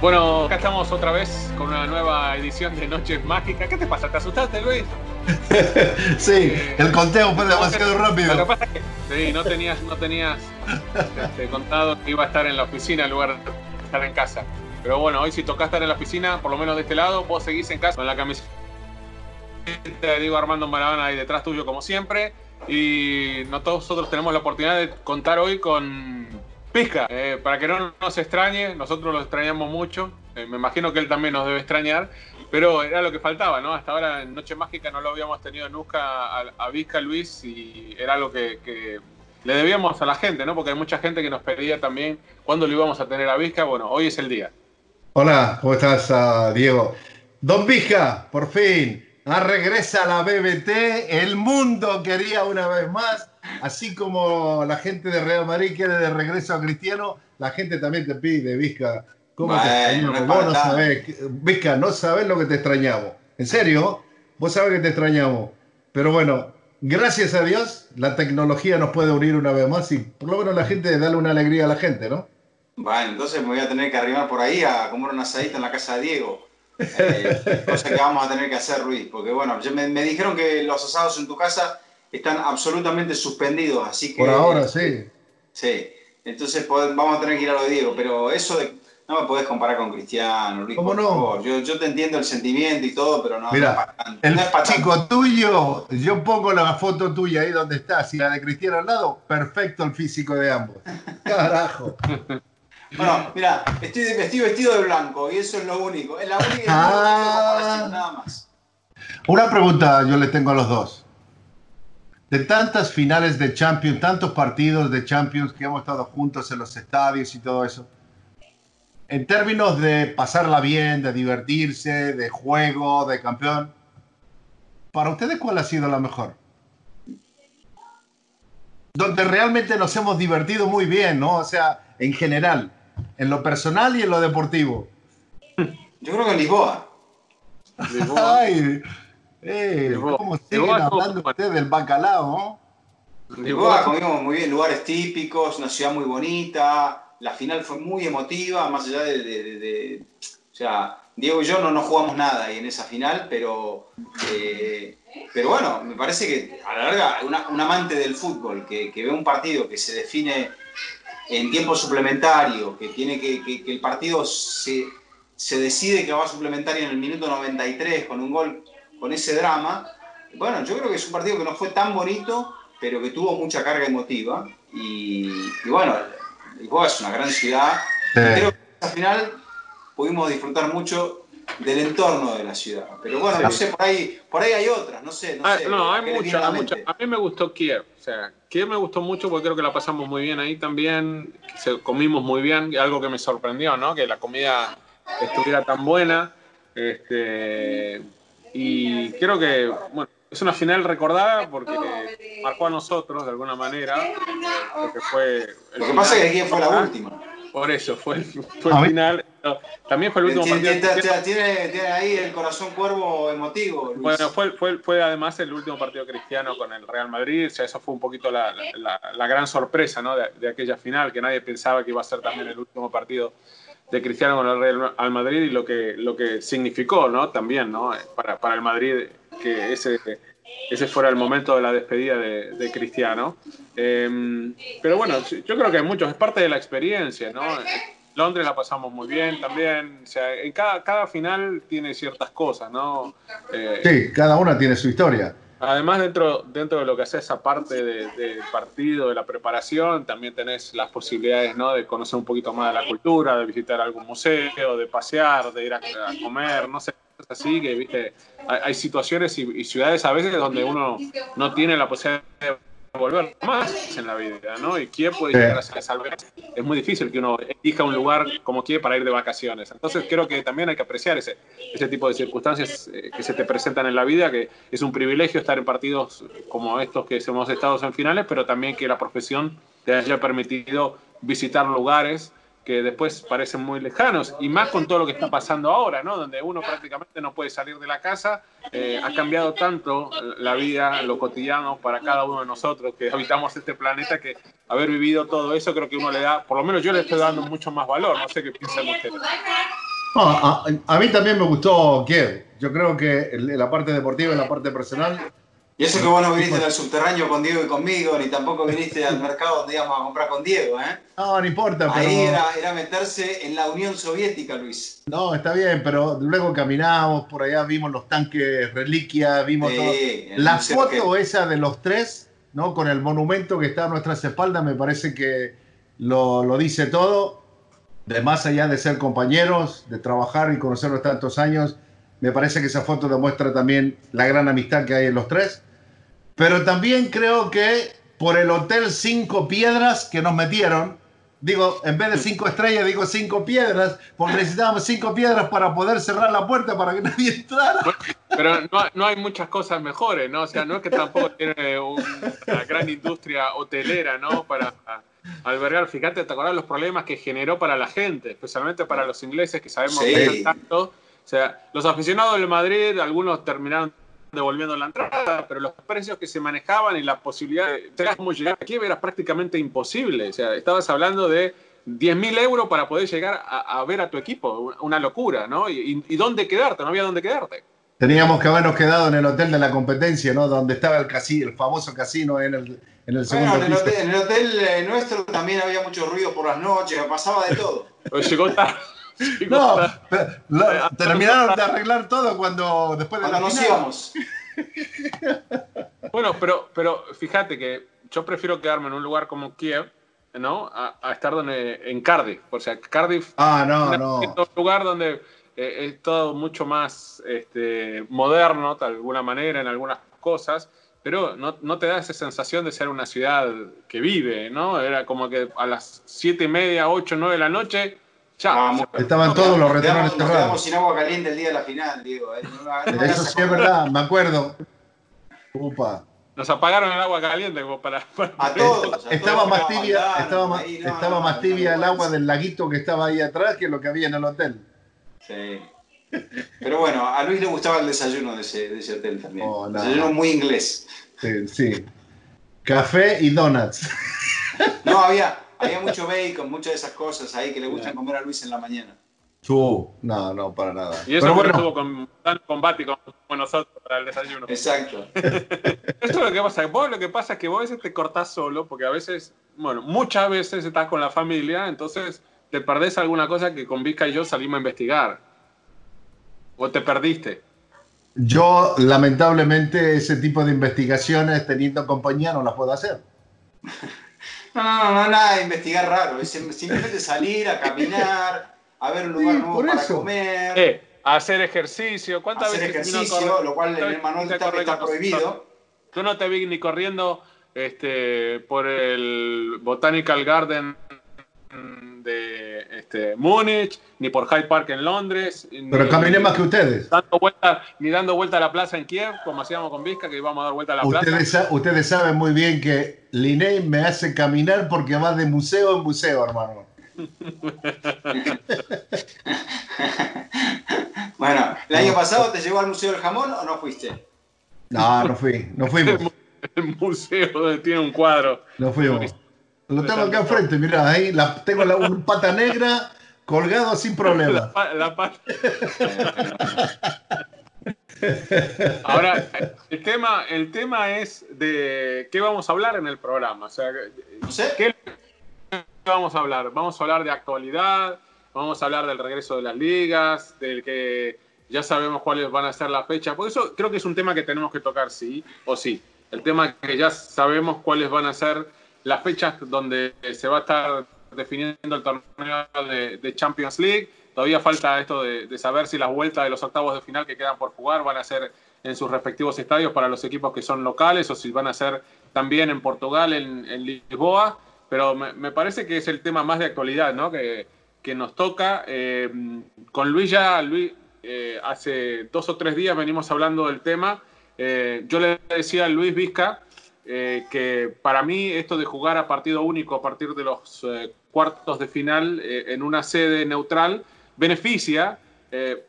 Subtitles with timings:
[0.00, 3.68] Bueno, acá estamos otra vez con una nueva edición de Noches Mágicas.
[3.68, 4.08] ¿Qué te pasa?
[4.08, 4.84] ¿Te asustaste, Luis?
[6.18, 8.46] sí, Eh, el conteo fue demasiado Lo que rápido.
[8.46, 10.38] pasa es que sí, no tenías, no tenías
[11.20, 13.50] este, contado que iba a estar en la oficina en lugar de
[13.84, 14.44] estar en casa.
[14.84, 17.24] Pero bueno, hoy si toca estar en la oficina, por lo menos de este lado,
[17.24, 18.46] vos seguís en casa con la camiseta
[20.00, 22.32] de Diego Armando Maradona ahí detrás tuyo como siempre.
[22.68, 26.28] Y nosotros tenemos la oportunidad de contar hoy con
[26.78, 27.06] Pizca.
[27.10, 30.12] Eh, para que no nos extrañe, nosotros lo extrañamos mucho.
[30.36, 32.10] Eh, me imagino que él también nos debe extrañar.
[32.50, 33.74] Pero era lo que faltaba, ¿no?
[33.74, 37.94] Hasta ahora en Noche Mágica no lo habíamos tenido nunca a, a Vizca Luis y
[37.98, 39.00] era algo que,
[39.44, 40.54] le debíamos a la gente, ¿no?
[40.54, 43.64] Porque hay mucha gente que nos pedía también cuándo lo íbamos a tener a Vizca.
[43.64, 44.50] Bueno, hoy es el día.
[45.12, 46.94] Hola, ¿cómo estás, ah, Diego?
[47.40, 50.68] Don Vizca, por fin, ah, regresa a la BBT.
[51.08, 53.30] El mundo quería una vez más,
[53.62, 58.06] así como la gente de Real Madrid quiere de regreso a Cristiano, la gente también
[58.06, 59.04] te pide, Vizca.
[59.34, 60.26] ¿Cómo te extrañamos?
[60.26, 61.04] Vos no sabés,
[61.42, 63.12] Vizca, no sabés lo que te extrañamos.
[63.38, 64.02] En serio,
[64.38, 65.50] vos sabés que te extrañamos.
[65.92, 70.30] Pero bueno, gracias a Dios, la tecnología nos puede unir una vez más y por
[70.30, 72.26] lo menos la gente, darle una alegría a la gente, ¿no?
[72.76, 75.62] Bueno, entonces me voy a tener que arrimar por ahí a comer un asadito en
[75.62, 76.47] la casa de Diego.
[76.78, 79.06] Eh, cosa que vamos a tener que hacer, Luis.
[79.10, 81.80] Porque bueno, me, me dijeron que los asados en tu casa
[82.12, 84.20] están absolutamente suspendidos, así que...
[84.20, 85.04] Por ahora, sí.
[85.52, 85.88] Sí.
[86.24, 87.94] Entonces vamos a tener que ir a lo de Diego.
[87.96, 88.78] Pero eso de...
[89.08, 91.08] No me podés comparar con Cristiano, Luis, ¿Cómo por no?
[91.08, 91.42] favor.
[91.42, 94.20] Yo, yo te entiendo el sentimiento y todo, pero no, no es Mira, tanto.
[94.20, 98.28] el No es chico tuyo, yo pongo la foto tuya ahí donde estás y la
[98.28, 100.76] de Cristiano al lado, perfecto el físico de ambos.
[101.24, 101.96] Carajo.
[102.96, 106.18] Bueno, mira, estoy, estoy vestido de blanco y eso es lo único.
[106.18, 107.88] Es la única Ah.
[107.90, 108.48] nada más.
[109.26, 111.04] Una pregunta yo les tengo a los dos.
[112.30, 116.76] De tantas finales de Champions, tantos partidos de Champions que hemos estado juntos en los
[116.76, 117.88] estadios y todo eso,
[119.08, 123.72] en términos de pasarla bien, de divertirse, de juego, de campeón,
[124.92, 126.36] para ustedes cuál ha sido la mejor?
[128.92, 131.36] Donde realmente nos hemos divertido muy bien, ¿no?
[131.36, 132.72] O sea, en general,
[133.16, 134.88] en lo personal y en lo deportivo.
[136.00, 136.88] Yo creo que en Lisboa.
[138.16, 138.80] Ay,
[139.42, 140.16] eh, Lisboa.
[140.18, 141.30] ¿cómo siguen Lisboa hablando bueno.
[141.30, 142.58] ustedes del bacalao?
[143.28, 143.36] ¿no?
[143.42, 147.04] Lisboa comimos muy bien, lugares típicos, una ciudad muy bonita.
[147.20, 149.18] La final fue muy emotiva, más allá de.
[149.18, 150.02] de- de- de-
[150.52, 153.88] o sea, Diego y yo no nos jugamos nada ahí en esa final, pero.
[154.32, 154.98] eh,
[155.34, 159.04] pero bueno, me parece que a la larga, una- un amante del fútbol que, que
[159.04, 160.50] ve un partido que se define
[161.28, 164.86] en tiempo suplementario, que tiene que, que- que el partido se,
[165.36, 168.64] se decide que va a suplementario en el minuto 93 con un gol,
[168.98, 169.86] con ese drama.
[170.34, 173.36] Bueno, yo creo que es un partido que no fue tan bonito, pero que tuvo
[173.36, 174.46] mucha carga emotiva.
[174.72, 175.28] Y,
[175.64, 175.96] y bueno,
[176.58, 177.72] Lisboa es una gran ciudad.
[178.14, 178.20] Sí.
[178.20, 179.32] Creo que esa final
[179.96, 181.17] pudimos disfrutar mucho
[181.58, 182.86] del entorno de la ciudad.
[183.02, 185.36] Pero bueno, no sé, por ahí, por ahí hay otras, no sé.
[185.36, 186.76] No, Ah, sé, no, hay ¿qué les viene a muchas, la hay muchas.
[186.78, 186.92] mente?
[186.92, 187.84] A mí me gustó Kiev.
[187.98, 191.32] O sea, Kiev me gustó mucho porque creo que la pasamos muy bien ahí también.
[191.56, 193.94] Se- comimos muy bien, algo que me sorprendió, ¿no?
[193.94, 194.76] Que la comida
[195.20, 196.32] estuviera tan buena.
[196.74, 198.02] Este,
[198.52, 201.72] y creo que, bueno, es una final recordada porque
[202.42, 204.12] marcó a nosotros de alguna manera.
[205.10, 205.46] fue
[205.76, 207.17] Lo que pasa es que aquí fue la última.
[207.58, 209.24] Por eso, fue el, fue el final.
[209.88, 211.12] También fue el último tiene, partido.
[211.22, 213.86] Tiene, tiene, ahí el corazón cuervo emotivo.
[213.86, 214.00] Luis.
[214.00, 217.46] Bueno, fue, fue, fue, además el último partido cristiano con el Real Madrid.
[217.46, 220.16] O sea, eso fue un poquito la, la, la gran sorpresa ¿no?
[220.16, 223.32] de, de, aquella final, que nadie pensaba que iba a ser también el último partido
[223.90, 227.30] de Cristiano con el Real Madrid y lo que, lo que significó ¿no?
[227.30, 227.92] también ¿no?
[228.14, 229.08] Para, para el Madrid
[229.42, 229.98] que ese
[230.70, 233.36] ese fuera el momento de la despedida de, de Cristiano.
[233.76, 234.52] Eh,
[234.82, 237.42] pero bueno, yo creo que muchos, es parte de la experiencia, ¿no?
[238.14, 242.70] Londres la pasamos muy bien también, o sea, en cada, cada final tiene ciertas cosas,
[242.70, 243.14] ¿no?
[243.52, 245.34] Eh, sí, cada una tiene su historia.
[245.60, 250.04] Además, dentro, dentro de lo que hace esa parte del de partido, de la preparación,
[250.04, 251.72] también tenés las posibilidades ¿no?
[251.72, 255.64] de conocer un poquito más de la cultura, de visitar algún museo, de pasear, de
[255.64, 256.92] ir a, a comer, no sé,
[257.28, 258.12] así que, viste,
[258.46, 260.98] hay, hay situaciones y, y, ciudades a veces donde uno
[261.36, 262.56] no tiene la posibilidad de
[262.98, 264.78] volver más en la vida, ¿no?
[264.78, 266.16] Y quién puede llegar a salvar.
[266.56, 269.70] Es muy difícil que uno elija un lugar como quiere para ir de vacaciones.
[269.70, 271.36] Entonces creo que también hay que apreciar ese,
[271.74, 274.92] ese tipo de circunstancias eh, que se te presentan en la vida, que es un
[274.92, 278.98] privilegio estar en partidos como estos que hemos estado en finales, pero también que la
[278.98, 282.32] profesión te haya permitido visitar lugares
[282.68, 286.18] que después parecen muy lejanos, y más con todo lo que está pasando ahora, ¿no?
[286.18, 288.42] Donde uno prácticamente no puede salir de la casa,
[288.72, 293.56] eh, ha cambiado tanto la vida, lo cotidiano para cada uno de nosotros que habitamos
[293.56, 294.36] este planeta, que
[294.68, 297.18] haber vivido todo eso creo que uno le da, por lo menos yo le estoy
[297.18, 299.14] dando mucho más valor, no sé qué piensan ustedes.
[300.16, 304.46] A, a, mí también me gustó Kiev, yo creo que la parte deportiva y la
[304.46, 305.18] parte personal
[305.80, 309.06] y eso que vos no viniste al subterráneo con Diego y conmigo, ni tampoco viniste
[309.06, 310.98] al mercado donde íbamos a comprar con Diego, ¿eh?
[311.16, 312.30] No, no importa, Ahí pero...
[312.30, 315.04] era, era, meterse en la Unión Soviética, Luis.
[315.06, 319.92] No, está bien, pero luego caminamos, por allá vimos los tanques reliquia, vimos sí, todo.
[320.38, 321.20] La foto que...
[321.20, 322.74] esa de los tres, ¿no?
[322.74, 325.54] Con el monumento que está a nuestras espaldas, me parece que
[325.98, 327.44] lo, lo dice todo.
[328.04, 331.76] De más allá de ser compañeros, de trabajar y conocernos tantos años,
[332.20, 335.62] me parece que esa foto demuestra también la gran amistad que hay en los tres
[336.38, 340.96] pero también creo que por el Hotel Cinco Piedras que nos metieron,
[341.40, 346.00] digo, en vez de cinco estrellas, digo cinco piedras, porque necesitábamos cinco piedras para poder
[346.00, 347.80] cerrar la puerta para que nadie entrara.
[348.28, 350.42] Pero no, no hay muchas cosas mejores, ¿no?
[350.42, 354.44] O sea, no es que tampoco tiene una gran industria hotelera, ¿no?
[354.44, 354.74] Para
[355.44, 359.60] albergar, fíjate, te acordás los problemas que generó para la gente, especialmente para los ingleses
[359.60, 360.14] que sabemos Sí.
[360.14, 360.92] que tanto.
[361.24, 363.92] O sea, los aficionados del Madrid, algunos terminaron
[364.32, 368.58] devolviendo la entrada, pero los precios que se manejaban y la posibilidad de cómo llegar
[368.60, 370.28] aquí era prácticamente imposible.
[370.28, 371.54] O sea, estabas hablando de
[371.86, 375.68] 10.000 euros para poder llegar a, a, ver a tu equipo, una locura, ¿no?
[375.68, 377.64] Y, dónde quedarte, no había dónde quedarte.
[377.98, 380.46] Teníamos que habernos quedado en el hotel de la competencia, ¿no?
[380.46, 383.78] Donde estaba el casino, el famoso casino en el, en el segundo bueno, en el
[383.78, 387.56] hotel, en el hotel eh, nuestro también había mucho ruido por las noches, pasaba de
[387.56, 387.86] todo.
[388.08, 388.74] Pues llegó tarde.
[389.48, 389.76] No,
[390.48, 394.12] lo, terminaron de arreglar todo cuando después de cuando la nos íbamos.
[396.10, 399.92] Bueno, pero, pero fíjate que yo prefiero quedarme en un lugar como Kiev,
[400.32, 400.70] ¿no?
[400.72, 402.40] A, a estar donde, en Cardiff.
[402.50, 404.20] O sea, Cardiff ah, no, es no.
[404.20, 405.22] un lugar donde
[405.56, 410.70] eh, es todo mucho más este, moderno, de alguna manera, en algunas cosas,
[411.02, 413.52] pero no, no, te da esa sensación de ser una ciudad
[413.88, 414.80] que vive, ¿no?
[414.80, 417.98] Era como que a las siete y media, ocho, nueve de la noche
[418.38, 420.18] ya, Vamos, estaban todos los restaurantes cerrados.
[420.18, 422.34] Nos quedamos sin agua caliente el día de la final, Diego.
[422.36, 422.42] ¿eh?
[422.42, 424.56] No, no Eso sí es verdad, me acuerdo.
[425.54, 426.04] Upa.
[426.36, 428.32] Nos apagaron el agua caliente para, para...
[428.38, 429.06] a todos.
[429.10, 433.06] Estaba más tibia, estaba, ahí, no, estaba más tibia el agua del laguito que estaba
[433.06, 434.60] ahí atrás que lo que había en el hotel.
[435.26, 435.60] Sí.
[436.60, 439.48] Pero bueno, a Luis le gustaba el desayuno de ese, de ese hotel también.
[439.50, 439.80] Oh, no.
[439.80, 440.86] Desayuno muy inglés.
[441.20, 441.84] Sí, sí.
[442.62, 443.88] Café y donuts.
[444.84, 448.20] No, había, había mucho bacon, muchas de esas cosas ahí que le gustan comer a
[448.22, 448.96] Luis en la mañana.
[449.48, 450.96] Uh, no, no, para nada.
[451.06, 454.46] Y eso Pero bueno, estuvo con tan combate como, como nosotros para el desayuno.
[454.48, 455.06] Exacto.
[455.14, 456.66] Esto es lo que pasa.
[456.66, 459.32] Vos lo que pasa es que vos a veces te cortás solo, porque a veces,
[459.56, 464.08] bueno, muchas veces estás con la familia, entonces te perdés alguna cosa que con Vizca
[464.08, 465.20] y yo salimos a investigar.
[466.56, 467.42] O te perdiste.
[468.16, 473.00] yo lamentablemente ese tipo de investigaciones teniendo compañía no las puedo hacer.
[474.58, 476.20] No, no, no, no, nada de investigar raro.
[476.20, 479.96] Es simplemente salir a caminar, a ver un lugar Sí, nuevo para eso.
[479.98, 482.22] comer, Eh, hacer ejercicio.
[482.22, 483.44] ¿Cuántas hacer veces ejercicio, correr?
[483.44, 485.46] lo cual en el ¿Cuántas manual está, prohibido.
[485.94, 487.22] Yo no te vi ni corriendo
[487.54, 490.76] este, por el Botanical Garden
[492.08, 495.46] de este, Múnich, ni por Hyde Park en Londres.
[495.50, 496.88] Pero ni, caminé más que ustedes.
[496.90, 500.16] Dando vuelta, ni dando vuelta a la plaza en Kiev, como hacíamos con Vizca, que
[500.16, 501.48] íbamos a dar vuelta a la Ustedes, plaza.
[501.48, 505.82] sa- ustedes saben muy bien que Linney me hace caminar porque va de museo en
[505.82, 506.66] museo, hermano.
[511.18, 514.04] bueno, ¿el año pasado te llevó al Museo del Jamón o no fuiste?
[514.70, 516.00] No, no fui, no fuimos.
[516.54, 518.44] El museo donde tiene un cuadro.
[518.58, 519.12] No fuimos.
[519.68, 522.90] Lo tengo acá enfrente, mirá, ahí la, tengo la un pata negra
[523.26, 524.50] colgado sin problema.
[524.74, 525.20] La, pata.
[528.84, 529.28] Ahora,
[529.68, 533.46] el tema, el tema es de qué vamos a hablar en el programa.
[533.46, 533.70] O sea,
[534.22, 534.54] no sé.
[534.56, 534.74] ¿qué
[535.84, 536.50] vamos a hablar?
[536.52, 537.98] Vamos a hablar de actualidad,
[538.32, 541.18] vamos a hablar del regreso de las ligas, del que
[541.50, 544.14] ya sabemos cuáles van a ser las fechas, porque eso creo que es un tema
[544.14, 545.82] que tenemos que tocar sí o sí.
[546.10, 548.48] El tema que ya sabemos cuáles van a ser
[548.84, 552.46] las fechas donde se va a estar definiendo el torneo
[553.00, 553.90] de, Champions League.
[554.14, 557.38] Todavía falta esto de, saber si las vueltas de los octavos de final que quedan
[557.38, 558.32] por jugar van a ser
[558.64, 561.82] en sus respectivos estadios para los equipos que son locales o si van a ser
[562.12, 564.38] también en Portugal, en, Lisboa.
[564.68, 567.10] Pero me, parece que es el tema más de actualidad ¿no?
[567.10, 567.46] que,
[567.82, 568.64] que nos toca.
[568.66, 569.08] Eh,
[569.72, 574.02] con Luis ya, Luis, eh, hace dos o tres días venimos hablando del tema.
[574.36, 576.42] Eh, yo le decía a Luis Vizca
[576.88, 580.66] que para mí esto de jugar a partido único a partir de los
[581.10, 583.84] cuartos de final en una sede neutral
[584.16, 584.98] beneficia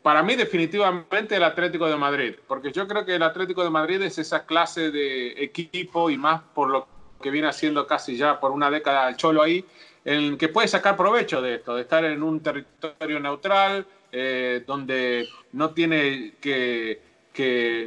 [0.01, 4.01] para mí definitivamente el Atlético de Madrid, porque yo creo que el Atlético de Madrid
[4.01, 6.87] es esa clase de equipo y más por lo
[7.21, 9.65] que viene haciendo casi ya por una década el Cholo ahí,
[10.05, 15.27] en que puede sacar provecho de esto, de estar en un territorio neutral, eh, donde
[15.51, 17.01] no tiene que,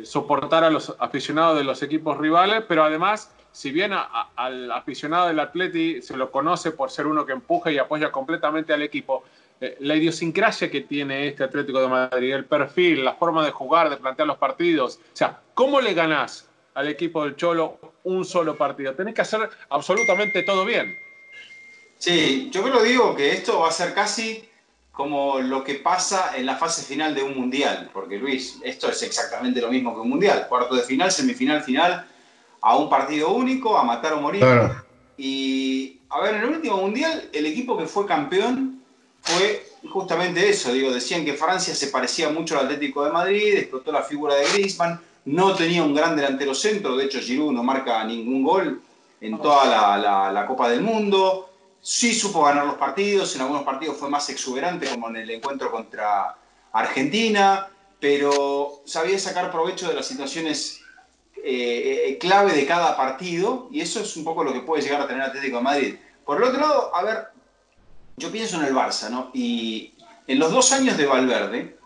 [0.05, 5.41] soportar a los aficionados de los equipos rivales, pero además, si bien al aficionado del
[5.41, 9.25] Atleti se lo conoce por ser uno que empuja y apoya completamente al equipo,
[9.61, 13.91] eh, la idiosincrasia que tiene este Atlético de Madrid, el perfil, la forma de jugar,
[13.91, 18.57] de plantear los partidos, o sea, ¿cómo le ganás al equipo del Cholo un solo
[18.57, 18.95] partido?
[18.95, 20.97] Tenés que hacer absolutamente todo bien.
[21.99, 24.49] Sí, yo creo digo que esto va a ser casi
[24.93, 29.03] como lo que pasa en la fase final de un mundial, porque Luis, esto es
[29.03, 32.07] exactamente lo mismo que un mundial, cuarto de final, semifinal, final,
[32.61, 34.45] a un partido único, a matar o morir.
[35.17, 38.83] Y a ver, en el último mundial, el equipo que fue campeón
[39.23, 43.93] fue justamente eso, digo, decían que Francia se parecía mucho al Atlético de Madrid, explotó
[43.93, 48.05] la figura de Griezmann, no tenía un gran delantero centro, de hecho Giroud no marca
[48.05, 48.83] ningún gol
[49.21, 51.52] en toda la Copa del Mundo
[51.83, 55.71] sí supo ganar los partidos, en algunos partidos fue más exuberante, como en el encuentro
[55.71, 56.37] contra
[56.73, 57.69] Argentina,
[58.01, 60.81] pero sabía sacar provecho de las situaciones
[61.37, 65.03] eh, eh, clave de cada partido, y eso es un poco lo que puede llegar
[65.03, 65.97] a tener Atlético de Madrid.
[66.25, 67.27] Por el otro lado, a ver,
[68.17, 69.31] yo pienso en el Barça, ¿no?
[69.35, 69.93] Y
[70.29, 71.79] en los dos años de Valverde,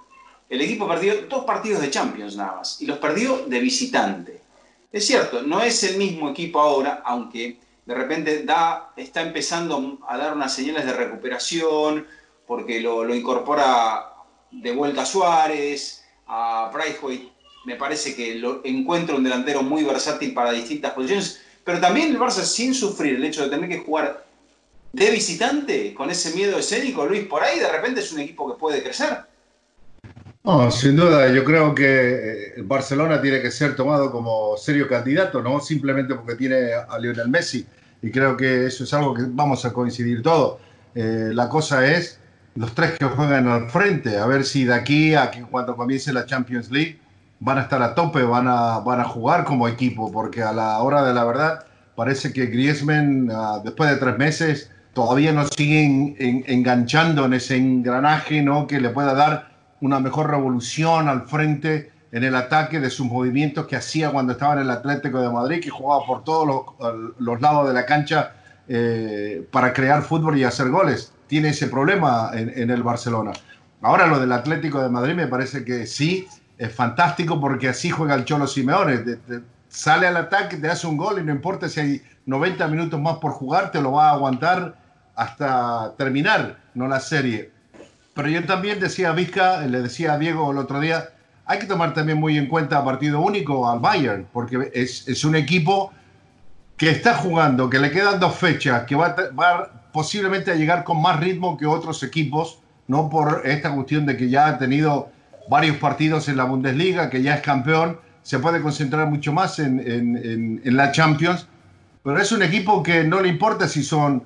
[0.50, 4.42] el equipo perdió dos partidos de Champions nada más, y los perdió de visitante.
[4.92, 10.18] Es cierto, no es el mismo equipo ahora, aunque de repente da, está empezando a
[10.18, 12.06] dar unas señales de recuperación,
[12.46, 14.12] porque lo, incorpora
[14.50, 17.32] de vuelta a Suárez, a Braithwaite,
[17.64, 22.18] me parece que lo encuentra un delantero muy versátil para distintas posiciones, pero también el
[22.18, 24.26] Barça sin sufrir el hecho de tener que jugar
[24.92, 28.58] de visitante, con ese miedo escénico, Luis, por ahí de repente es un equipo que
[28.58, 29.18] puede crecer.
[30.46, 35.42] No, sin duda, yo creo que el Barcelona tiene que ser tomado como serio candidato,
[35.42, 37.66] no simplemente porque tiene a Lionel Messi,
[38.00, 40.60] y creo que eso es algo que vamos a coincidir todos.
[40.94, 42.20] Eh, la cosa es
[42.54, 46.26] los tres que juegan al frente, a ver si de aquí a cuando comience la
[46.26, 47.00] Champions League
[47.40, 50.78] van a estar a tope, van a, van a jugar como equipo, porque a la
[50.78, 51.64] hora de la verdad
[51.96, 56.14] parece que Griezmann, ah, después de tres meses, todavía no siguen
[56.46, 58.68] enganchando en ese engranaje ¿no?
[58.68, 63.66] que le pueda dar una mejor revolución al frente en el ataque de sus movimientos
[63.66, 66.46] que hacía cuando estaba en el Atlético de Madrid, que jugaba por todos
[67.18, 68.32] los, lados de la cancha
[68.68, 71.12] eh, para crear fútbol y hacer goles.
[71.26, 73.32] Tiene ese problema en, el Barcelona.
[73.82, 78.14] Ahora lo del Atlético de Madrid me parece que sí, es fantástico porque así juega
[78.14, 79.18] el Cholo Simeone.
[79.68, 83.18] sale al ataque, te hace un gol y no importa si hay 90 minutos más
[83.18, 84.76] por jugar, te lo va a aguantar
[85.16, 87.50] hasta terminar, no la serie.
[88.16, 91.10] Pero yo también decía a Vizca, le decía a Diego el otro día,
[91.44, 95.36] hay que tomar también muy en cuenta a partido único al Bayern, porque es, un
[95.36, 95.92] equipo
[96.78, 101.00] que está jugando, que le quedan dos fechas, que va, va, posiblemente a llegar con
[101.02, 102.58] más ritmo que otros equipos,
[102.88, 105.10] no por esta cuestión de que ya ha tenido
[105.50, 109.78] varios partidos en la Bundesliga, que ya es campeón, se puede concentrar mucho más en,
[109.78, 111.46] en, en la Champions,
[112.02, 114.24] pero es un equipo que no le importa si son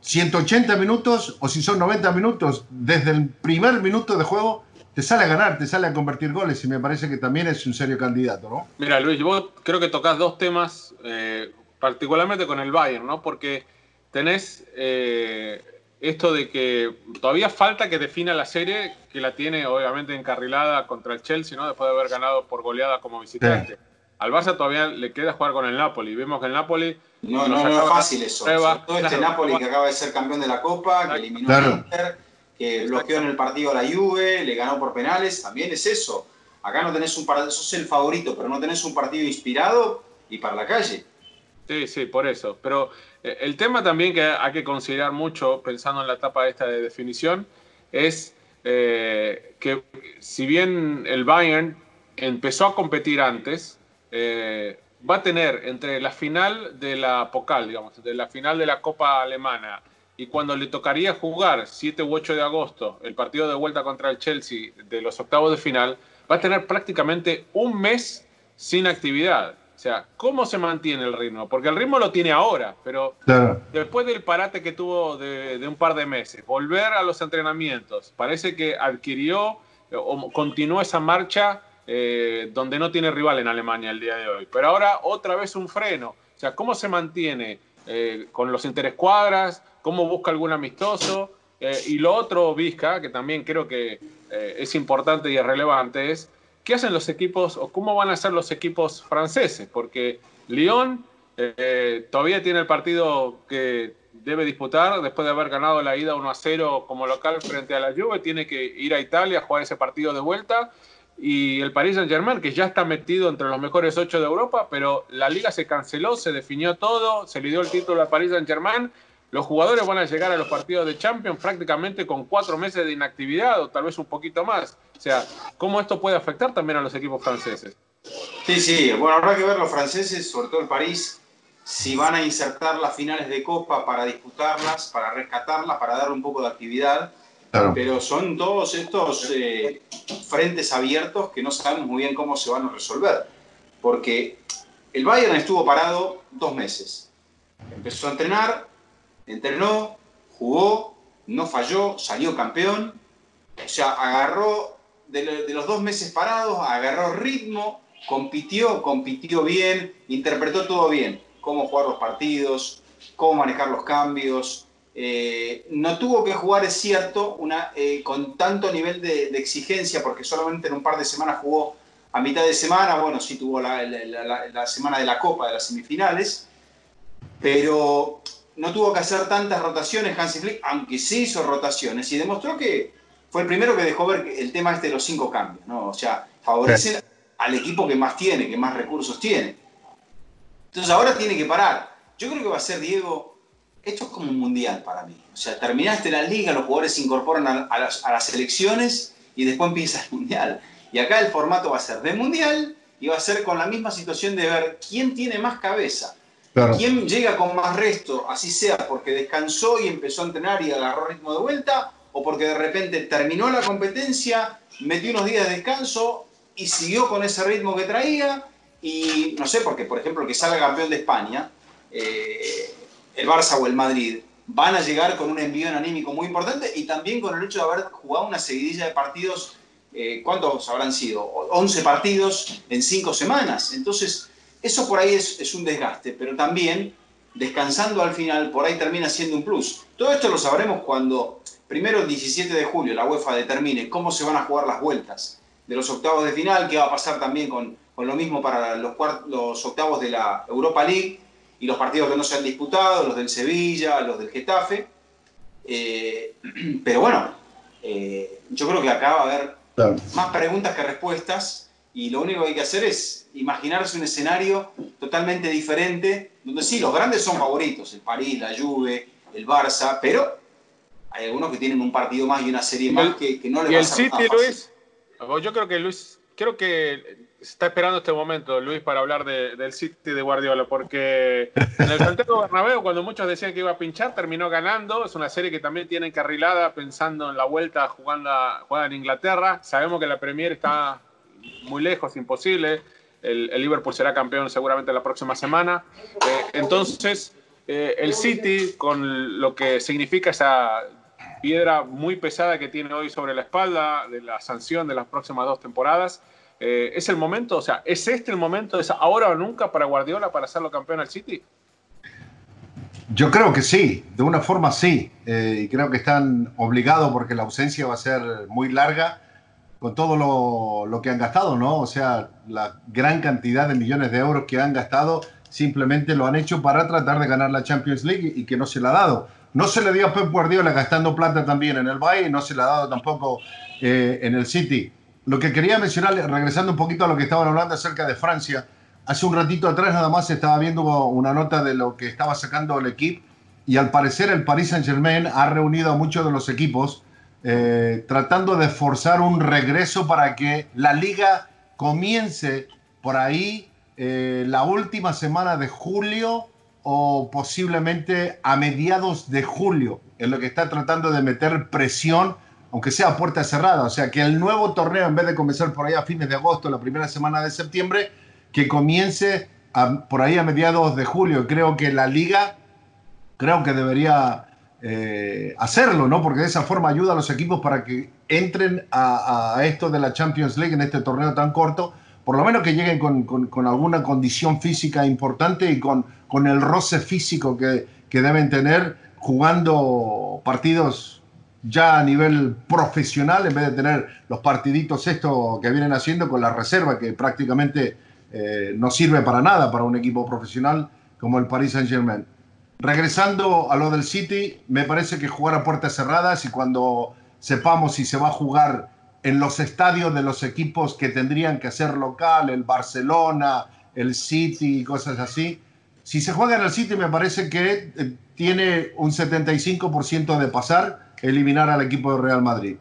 [0.00, 5.24] 180 minutos o si son 90 minutos, desde el primer minuto de juego te sale
[5.24, 7.96] a ganar, te sale a convertir goles y me parece que también es un serio
[7.98, 8.66] candidato, ¿no?
[8.78, 13.22] Mira, Luis, vos creo que tocas dos temas, eh, particularmente con el Bayern, ¿no?
[13.22, 13.64] Porque
[14.10, 15.62] tenés, eh,
[16.00, 21.14] esto de que todavía falta que defina la serie, que la tiene obviamente encarrilada contra
[21.14, 21.66] el Chelsea, ¿no?
[21.68, 23.78] Después de haber ganado por goleada como visitante.
[24.18, 26.16] Al Barça todavía le queda jugar con el Napoli.
[26.16, 26.98] Vimos que el Napoli.
[27.22, 28.44] No, no, no es fácil eso.
[28.86, 32.18] todo este Napoli que acaba de ser campeón de la Copa, que eliminó a Inter,
[32.56, 36.26] que bloqueó en el partido a la Juve, le ganó por penales, también es eso.
[36.62, 40.38] Acá no tenés un partido, sos el favorito, pero no tenés un partido inspirado y
[40.38, 41.04] para la calle.
[41.66, 42.58] Sí, sí, por eso.
[42.62, 42.90] Pero
[43.22, 46.80] eh, el tema también que hay que considerar mucho, pensando en la etapa esta de
[46.80, 47.46] definición,
[47.92, 48.34] es
[48.64, 49.82] eh, que
[50.20, 51.76] si bien el Bayern
[52.16, 53.78] empezó a competir antes,
[54.10, 54.78] eh,
[55.08, 58.80] va a tener entre la final de la Pokal, digamos, de la final de la
[58.80, 59.82] Copa Alemana
[60.16, 64.10] y cuando le tocaría jugar 7 u 8 de agosto el partido de vuelta contra
[64.10, 65.96] el Chelsea de los octavos de final,
[66.30, 68.26] va a tener prácticamente un mes
[68.56, 69.54] sin actividad.
[69.76, 71.48] O sea, ¿cómo se mantiene el ritmo?
[71.48, 73.14] Porque el ritmo lo tiene ahora, pero
[73.72, 78.56] después del parate que tuvo de, un par de meses, volver a los entrenamientos, parece
[78.56, 79.58] que adquirió
[79.92, 84.48] o continuó esa marcha eh, donde no tiene rival en Alemania el día de hoy.
[84.50, 86.10] Pero ahora otra vez un freno.
[86.10, 89.62] O sea, ¿cómo se mantiene eh, con los interescuadras?
[89.82, 91.32] ¿Cómo busca algún amistoso?
[91.58, 93.98] Eh, y lo otro, Vizca, que también creo que
[94.30, 96.28] es importante y es relevante, es
[96.68, 99.66] ¿qué hacen los equipos o cómo van a ser los equipos franceses?
[99.72, 101.02] Porque Lyon
[101.38, 106.28] eh, todavía tiene el partido que debe disputar después de haber ganado la ida 1
[106.28, 109.62] a 0 como local frente a la Juve, tiene que ir a Italia a jugar
[109.62, 110.70] ese partido de vuelta.
[111.20, 115.04] Y el Paris Saint-Germain, que ya está metido entre los mejores ocho de Europa, pero
[115.10, 118.92] la liga se canceló, se definió todo, se le dio el título al Paris Saint-Germain
[119.30, 122.92] los jugadores van a llegar a los partidos de Champions prácticamente con cuatro meses de
[122.92, 124.76] inactividad o tal vez un poquito más.
[124.96, 125.24] O sea,
[125.58, 127.76] ¿cómo esto puede afectar también a los equipos franceses?
[128.46, 131.20] Sí, sí, bueno, habrá que ver los franceses, sobre todo el París,
[131.62, 136.22] si van a insertar las finales de Copa para disputarlas, para rescatarlas, para darle un
[136.22, 137.12] poco de actividad.
[137.50, 139.82] Pero son todos estos eh,
[140.28, 143.26] frentes abiertos que no sabemos muy bien cómo se van a resolver.
[143.80, 144.38] Porque
[144.92, 147.10] el Bayern estuvo parado dos meses.
[147.74, 148.68] Empezó a entrenar,
[149.26, 149.96] entrenó,
[150.38, 150.94] jugó,
[151.26, 152.94] no falló, salió campeón.
[153.64, 154.76] O sea, agarró
[155.08, 161.20] de, los dos meses parados, agarró ritmo, compitió, compitió bien, interpretó todo bien.
[161.40, 162.82] Cómo jugar los partidos,
[163.16, 164.67] cómo manejar los cambios.
[165.00, 170.24] Eh, no tuvo que jugar, es cierto, una, eh, con tanto nivel de, exigencia, porque
[170.24, 171.76] solamente en un par de semanas jugó
[172.10, 173.00] a mitad de semana.
[173.00, 176.48] Bueno, sí tuvo la, la semana de la Copa, de las semifinales.
[177.40, 178.22] Pero
[178.56, 182.92] no tuvo que hacer tantas rotaciones Hansi Flick, aunque sí hizo rotaciones y demostró que
[183.30, 185.90] fue el primero que dejó ver el tema este de los cinco cambios, ¿no?
[185.90, 187.00] O sea, favorece
[187.38, 189.54] al equipo que más tiene, que más recursos tiene.
[190.66, 191.96] Entonces ahora tiene que parar.
[192.18, 193.27] Yo creo que va a ser, Diego,
[193.88, 195.16] esto es como un mundial para mí.
[195.32, 199.44] O sea, terminaste la liga, los jugadores se incorporan a, las, a las elecciones y
[199.44, 200.60] después empieza el mundial.
[200.92, 203.66] Y acá el formato va a ser de mundial y va a ser con la
[203.66, 206.14] misma situación de ver quién tiene más cabeza.
[206.76, 208.26] ¿Quién llega con más resto?
[208.28, 212.44] Así sea porque descansó y empezó a entrenar y agarró ritmo de vuelta, o porque
[212.44, 217.76] de repente terminó la competencia, metió unos días de descanso y siguió con ese ritmo
[217.76, 218.44] que traía.
[218.82, 221.50] Y no sé, porque por ejemplo, el que salga campeón de España,
[221.90, 222.74] eh,
[223.18, 226.84] el Barça o el Madrid, van a llegar con un envío anímico muy importante y
[226.84, 229.56] también con el hecho de haber jugado una seguidilla de partidos.
[229.92, 231.22] Eh, ¿Cuántos habrán sido?
[231.24, 233.72] 11 partidos en 5 semanas.
[233.74, 234.30] Entonces,
[234.62, 236.94] eso por ahí es, un desgaste, pero también
[237.34, 239.82] descansando al final, por ahí termina siendo un plus.
[239.96, 244.24] Todo esto lo sabremos cuando, primero el 17 de julio, la UEFA determine cómo se
[244.24, 247.48] van a jugar las vueltas de los octavos de final, qué va a pasar también
[247.48, 248.94] con, lo mismo para los,
[249.26, 251.20] los octavos de la Europa League
[251.60, 254.86] y los partidos que no se han disputado, los del Sevilla, los del Getafe.
[255.64, 256.34] Eh,
[256.84, 257.34] pero bueno,
[257.82, 259.56] eh, yo creo que acá va a haber
[260.14, 264.72] más preguntas que respuestas y lo único que hay que hacer es imaginarse un escenario
[264.98, 270.38] totalmente diferente, donde sí, los grandes son favoritos, el París, la Juve, el Barça, pero
[271.10, 273.80] hay algunos que tienen un partido más y una serie más que, no les va
[273.80, 274.70] a ser el City, Luis,
[275.42, 280.12] yo creo que Luis, creo que está esperando este momento, Luis, para hablar del City
[280.12, 284.48] de Guardiola, porque en el Santiago Bernabéu, cuando muchos decían que iba a pinchar, terminó
[284.48, 285.04] ganando.
[285.04, 288.30] Es una serie que también tiene encarrilada, pensando en la vuelta jugando,
[288.68, 289.60] jugando en Inglaterra.
[289.62, 291.00] Sabemos que la Premier está
[291.64, 292.82] muy lejos, imposible
[293.22, 295.84] el, Liverpool será campeón seguramente la próxima semana.
[296.14, 297.34] Eh, entonces,
[297.66, 300.84] eh, el City, con lo que significa esa
[301.40, 305.46] piedra muy pesada que tiene hoy sobre la espalda de la sanción de las próximas
[305.46, 306.22] dos temporadas,
[306.60, 309.84] eh, ¿es el momento, o sea, es este el momento, es ahora o nunca para
[309.84, 311.42] Guardiola para hacerlo campeón al City?
[313.14, 315.10] Yo creo que sí, de una forma sí.
[315.24, 319.22] Eh, y creo que están obligados porque la ausencia va a ser muy larga
[319.78, 321.78] con todo lo, lo, que han gastado, ¿no?
[321.78, 326.36] O sea, la gran cantidad de millones de euros que han gastado simplemente lo han
[326.36, 329.28] hecho para tratar de ganar la Champions League y que no se le ha dado.
[329.54, 332.54] No se le dio a Pep Guardiola gastando plata también en el Bayern, no se
[332.54, 333.40] le ha dado tampoco
[333.80, 334.92] eh, en el City.
[335.26, 338.66] Lo que quería mencionar, regresando un poquito a lo que estaban hablando acerca de Francia,
[339.06, 342.78] hace un ratito atrás nada más estaba viendo una nota de lo que estaba sacando
[342.78, 343.22] el equipo
[343.66, 347.02] y al parecer el Paris Saint Germain ha reunido a muchos de los equipos
[347.44, 352.68] eh, tratando de forzar un regreso para que la liga comience
[353.02, 356.46] por ahí eh, la última semana de julio
[356.90, 362.38] o posiblemente a mediados de julio, en lo que está tratando de meter presión,
[362.72, 363.82] aunque sea puerta cerrada.
[363.82, 366.36] O sea, que el nuevo torneo, en vez de comenzar por ahí a fines de
[366.36, 368.10] agosto, la primera semana de septiembre,
[368.52, 369.50] que comience
[370.08, 371.46] por ahí a mediados de julio.
[371.46, 372.56] Creo que la liga,
[373.36, 374.46] creo que debería
[374.80, 376.22] eh, hacerlo, ¿no?
[376.22, 379.98] Porque de esa forma ayuda a los equipos para que entren a, a esto de
[379.98, 381.92] la Champions League en este torneo tan corto
[382.28, 387.00] por lo menos que lleguen con, alguna condición física importante y con, con el roce
[387.00, 391.22] físico que, deben tener jugando partidos
[391.62, 396.42] ya a nivel profesional en vez de tener los partiditos estos que vienen haciendo con
[396.42, 397.96] la reserva que prácticamente
[398.30, 402.26] eh, no sirve para nada para un equipo profesional como el Paris Saint Germain.
[402.78, 407.94] Regresando a lo del City, me parece que jugar a puertas cerradas y cuando sepamos
[407.94, 408.97] si se va a jugar
[409.28, 414.80] en los estadios de los equipos que tendrían que ser local, el Barcelona, el City
[414.80, 415.60] y cosas así.
[416.02, 421.12] Si se juega en el City me parece que eh, tiene un 75% de pasar,
[421.20, 422.76] eliminar al equipo de Real Madrid.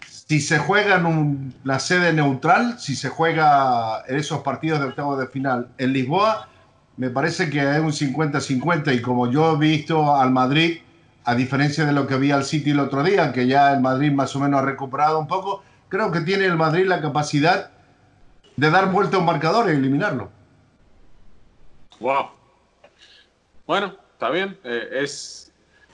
[0.00, 5.16] Si se juega en la sede neutral, si se juega en esos partidos de octavo
[5.16, 6.48] de final en Lisboa,
[6.96, 10.78] me parece que es un 50-50 y como yo he visto al Madrid,
[11.24, 14.10] a diferencia de lo que vi al City el otro día, que ya el Madrid
[14.10, 15.62] más o menos ha recuperado un poco,
[15.94, 17.70] creo que tiene el Madrid la capacidad
[18.56, 20.28] de dar vuelta a un marcador y eliminarlo.
[22.00, 22.30] Wow.
[23.64, 24.58] Bueno, está bien.
[24.64, 25.52] Eh, es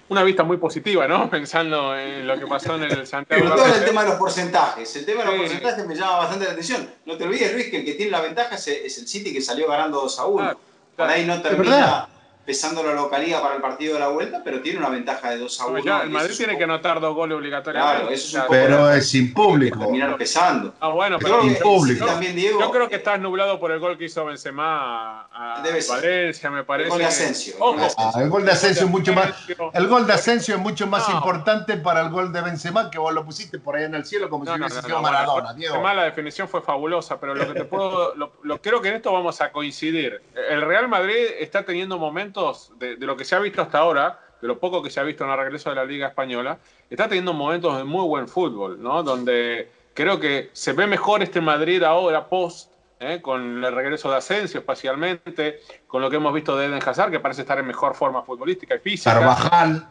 [0.09, 1.29] una vista muy positiva, ¿no?
[1.31, 3.43] Pensando en lo que pasó en el Santiago.
[3.43, 4.97] Pero todo el tema de los porcentajes.
[4.97, 6.89] El tema de los porcentajes me llama bastante la atención.
[7.05, 9.69] No te olvides, Luis, que el que tiene la ventaja es el City que salió
[9.69, 10.61] ganando 2 a 1.
[10.97, 12.09] Por ahí no termina
[12.51, 15.61] pesando la localidad para el partido de la vuelta, pero tiene una ventaja de 2
[15.61, 16.03] a 1.
[16.03, 17.99] el Madrid tiene que anotar dos goles obligatoriamente.
[17.99, 19.79] Claro, eso es pero es sin público.
[19.79, 20.75] Terminar pesando.
[20.81, 22.07] Ah, bueno, pero sin público.
[22.07, 26.51] También, Diego, yo creo que estás nublado por el gol que hizo Benzema a, Valencia,
[26.51, 26.87] me parece.
[26.87, 27.55] El gol de Asensio.
[27.97, 29.31] Ah, el gol de Asensio es mucho más.
[29.73, 33.15] El gol de Asensio es mucho más importante para el gol de Benzema que vos
[33.15, 35.55] lo pusiste por ahí en el cielo como si hubiese sido Maradona.
[35.55, 35.81] Diego.
[35.81, 39.41] la definición fue fabulosa, pero lo que te puedo, lo, creo que en esto vamos
[39.41, 40.21] a coincidir.
[40.35, 42.40] El Real Madrid está teniendo momentos
[42.79, 45.03] de, de lo que se ha visto hasta ahora, de lo poco que se ha
[45.03, 48.83] visto en el regreso de la Liga Española, está teniendo momentos de muy buen fútbol,
[48.83, 49.03] ¿no?
[49.03, 53.21] Donde creo que se ve mejor este Madrid ahora, post, ¿eh?
[53.21, 57.21] con el regreso de Asensio espacialmente, con lo que hemos visto de Eden Hazard, que
[57.21, 59.15] parece estar en mejor forma futbolística y física.
[59.15, 59.89] Carvajal.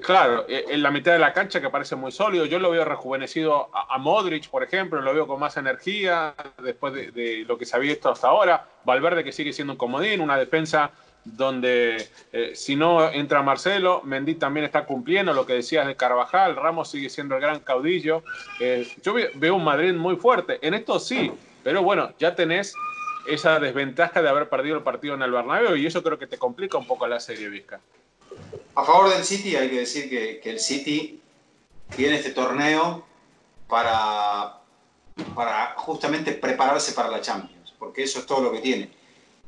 [0.00, 2.46] claro, e, en la mitad de la cancha que parece muy sólido.
[2.46, 7.10] Yo lo veo rejuvenecido a, Modric, por ejemplo, lo veo con más energía después de,
[7.10, 8.66] de, lo que se ha visto hasta ahora.
[8.84, 10.90] Valverde que sigue siendo un comodín, una defensa
[11.24, 16.56] donde eh, si no entra Marcelo, Mendy también está cumpliendo lo que decías de Carvajal,
[16.56, 18.22] Ramos sigue siendo el gran caudillo.
[18.60, 21.32] Eh, yo veo un Madrid muy fuerte, en esto sí,
[21.62, 22.74] pero bueno, ya tenés
[23.26, 26.36] esa desventaja de haber perdido el partido en el Bernabéu y eso creo que te
[26.36, 27.80] complica un poco la serie Vizca.
[28.74, 31.22] A favor del City hay que decir que, que el City
[31.96, 33.06] tiene este torneo
[33.66, 34.58] para,
[35.34, 39.03] para justamente prepararse para la Champions, porque eso es todo lo que tiene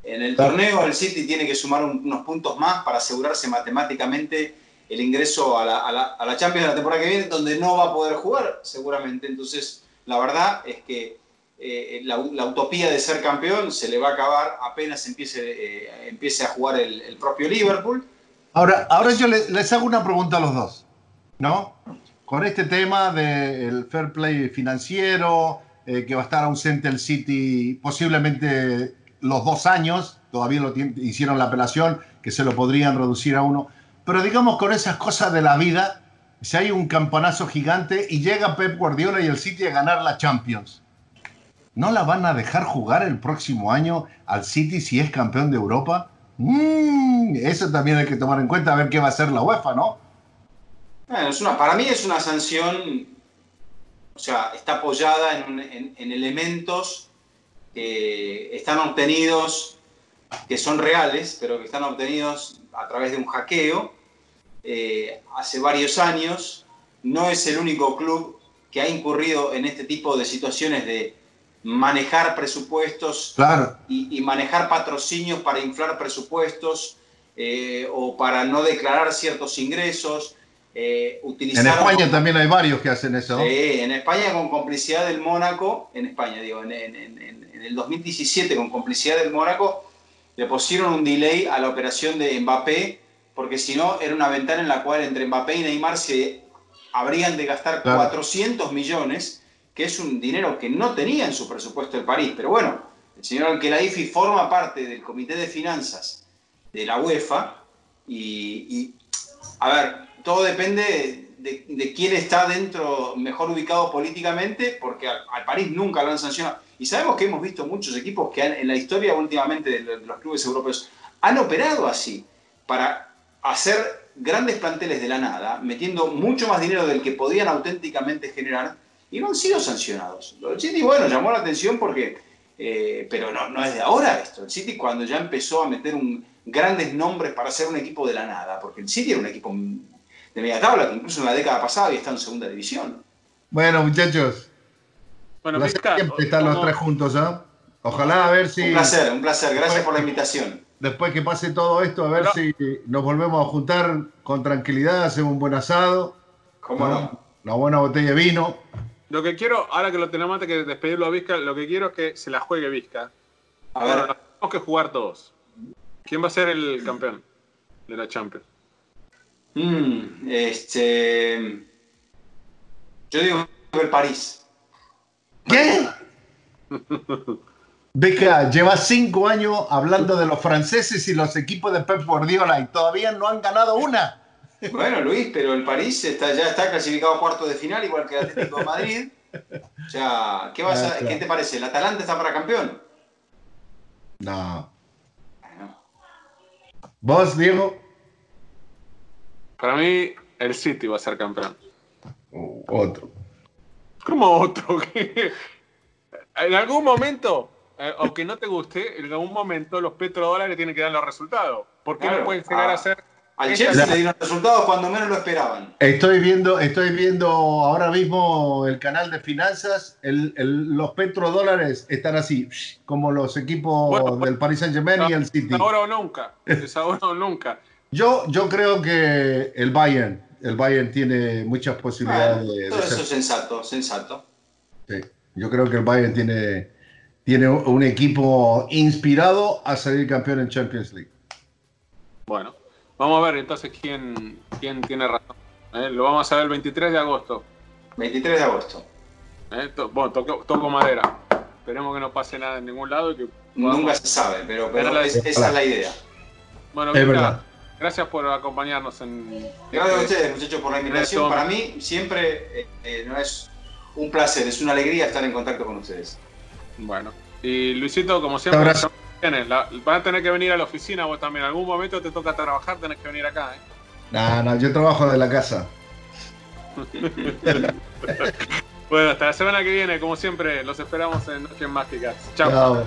[0.06, 4.54] en el torneo el City tiene que sumar unos puntos más para asegurarse matemáticamente
[4.88, 7.90] el ingreso a la, a, la, Champions de la temporada que viene, donde no va
[7.90, 9.26] a poder jugar seguramente.
[9.26, 11.18] Entonces, la verdad es que
[11.58, 16.44] eh, la, utopía de ser campeón se le va a acabar apenas empiece, eh, empiece
[16.44, 18.06] a jugar el, propio Liverpool.
[18.52, 20.86] Ahora, ahora yo les, hago una pregunta a los dos,
[21.38, 21.74] ¿no?
[22.24, 27.74] Con este tema del fair play financiero, eh, que va a estar ausente el City
[27.82, 33.42] posiblemente los dos años, todavía lo hicieron la apelación, que se lo podrían reducir a
[33.42, 33.68] uno.
[34.04, 36.02] Pero digamos con esas cosas de la vida,
[36.42, 40.18] si hay un campanazo gigante y llega Pep Guardiola y el City a ganar la
[40.18, 40.82] Champions,
[41.74, 45.56] ¿no la van a dejar jugar el próximo año al City si es campeón de
[45.56, 46.10] Europa?
[46.38, 49.42] Mm, eso también hay que tomar en cuenta, a ver qué va a hacer la
[49.42, 49.98] UEFA, ¿no?
[51.08, 53.06] es una, para mí es una sanción,
[54.14, 57.05] o sea, está apoyada en elementos
[57.76, 59.76] están obtenidos
[60.48, 63.92] que son reales, pero que están obtenidos a través de un hackeo
[64.62, 66.66] eh, hace varios años.
[67.02, 68.38] No es el único club
[68.70, 71.14] que ha incurrido en este tipo de situaciones de
[71.62, 73.34] manejar presupuestos
[73.88, 76.96] y, manejar patrocinios para inflar presupuestos
[77.36, 80.36] eh, o para no declarar ciertos ingresos.
[80.78, 83.38] Eh, en España también hay varios que hacen eso.
[83.38, 88.68] Sí, en España con complicidad del Mónaco, en España digo, en, en el 2017 con
[88.68, 89.90] complicidad del Mónaco,
[90.36, 93.00] le pusieron un delay a la operación de Mbappé,
[93.34, 96.42] porque si no, era una ventana en la cual entre Mbappé y Neymar se
[96.92, 99.42] habrían de gastar 400 millones,
[99.74, 102.34] que es un dinero que no tenía en su presupuesto el París.
[102.36, 102.82] Pero bueno,
[103.16, 106.26] el señor Alquelaifi forma parte del Comité de Finanzas
[106.70, 107.62] de la UEFA
[108.06, 108.94] y,
[109.60, 116.02] a ver, todo depende de, quién está dentro, mejor ubicado políticamente, porque al, París nunca
[116.02, 116.58] lo han sancionado.
[116.80, 120.44] Y sabemos que hemos visto muchos equipos que en la historia últimamente de, los clubes
[120.44, 122.24] europeos han operado así,
[122.66, 123.76] para hacer
[124.16, 128.76] grandes planteles de la nada, metiendo mucho más dinero del que podían auténticamente generar,
[129.12, 130.36] y no han sido sancionados.
[130.42, 132.18] El City, bueno, llamó la atención porque,
[132.58, 134.42] eh, pero no, es de ahora esto.
[134.42, 135.94] El City cuando ya empezó a meter
[136.44, 139.54] grandes nombres para ser un equipo de la nada, porque el City era un equipo
[140.36, 143.02] de media tabla, que incluso en la década pasada había estado en segunda división.
[143.48, 144.50] Bueno, muchachos,
[145.42, 147.44] bueno, siempre están los tres juntos, ¿ah?
[147.80, 148.60] Ojalá a ver si.
[148.62, 149.56] Un placer, un placer.
[149.56, 150.60] Gracias por la invitación.
[150.78, 152.54] Después que pase todo esto, a ver si
[152.86, 156.16] nos volvemos a juntar con tranquilidad, hacemos un buen asado.
[156.60, 157.18] ¿Cómo no?
[157.44, 158.58] Una buena botella de vino.
[159.08, 161.86] Lo que quiero, ahora que lo tenemos antes que despedirlo a Vizca, lo que quiero
[161.86, 163.10] es que se la juegue Vizca.
[163.72, 163.94] A ver.
[163.94, 165.32] tenemos que jugar todos.
[166.04, 167.22] ¿Quién va a ser el campeón
[167.88, 168.44] de la Champions?
[169.56, 171.66] Mm, este.
[173.10, 173.48] Yo digo
[173.80, 174.44] el París.
[175.46, 175.88] ¿Qué?
[177.94, 182.66] Beca, lleva cinco años hablando de los franceses y los equipos de Pep Guardiola y
[182.66, 184.22] todavía no han ganado una.
[184.72, 188.18] Bueno, Luis, pero el París está, ya está clasificado a cuarto de final, igual que
[188.18, 189.08] el Atlético de Madrid.
[189.86, 191.56] O sea, ¿qué, vas a, ¿qué te parece?
[191.56, 192.82] ¿El Atalanta está para campeón?
[194.18, 194.70] No.
[197.00, 197.85] ¿Vos, Diego?
[199.58, 201.56] Para mí, el City va a ser campeón.
[202.68, 203.10] otro.
[204.04, 204.78] ¿Cómo otro?
[204.94, 210.82] en algún momento, eh, aunque no te guste, en algún momento los petrodólares tienen que
[210.82, 211.66] dar los resultados.
[211.82, 213.02] ¿Por qué no pueden llegar a, ser
[213.36, 215.74] al Chelsea le dieron resultados cuando menos lo esperaban.
[215.78, 219.98] Estoy viendo, estoy viendo ahora mismo el canal de finanzas.
[220.02, 222.48] los petrodólares están así,
[222.86, 225.54] como los equipos del Paris Saint Germain y el City.
[225.58, 226.32] Ahora o nunca.
[226.46, 227.58] Es ahora o nunca.
[227.96, 233.08] Yo, yo creo que el Bayern el Bayern tiene muchas posibilidades de, todo eso es
[233.08, 234.24] sensato, sensato.
[234.86, 235.00] Sí,
[235.34, 236.70] yo creo que el Bayern tiene,
[237.24, 241.10] tiene un equipo inspirado a salir campeón en Champions League.
[242.26, 242.54] Bueno,
[242.98, 245.36] vamos a ver entonces quién, quién tiene razón.
[245.74, 245.88] ¿eh?
[245.90, 247.42] Lo vamos a ver el 23 de agosto.
[247.96, 248.84] 23 de agosto.
[249.52, 249.72] ¿Eh?
[249.92, 251.18] bueno, toco, madera.
[251.60, 253.12] Esperemos que no pase nada en ningún lado.
[253.12, 255.90] Y que Nunca se sabe, pero, esa es la idea.
[256.74, 257.40] Bueno, es verdad.
[257.78, 259.46] Gracias por acompañarnos en.
[259.70, 261.28] Gracias a ustedes, muchachos, por la invitación.
[261.28, 263.50] Para mí siempre eh, eh, no es
[263.94, 266.18] un placer, es una alegría estar en contacto con ustedes.
[266.78, 267.12] Bueno,
[267.42, 268.72] y Luisito, como siempre,
[269.84, 271.44] van a tener que venir a la oficina vos también.
[271.44, 273.52] En algún momento te toca trabajar, tenés que venir acá.
[273.54, 273.58] ¿eh?
[274.10, 275.66] No, no, yo trabajo de la casa.
[278.90, 282.16] bueno, hasta la semana que viene, como siempre, los esperamos en Noches Mágicas.
[282.36, 282.86] Chao.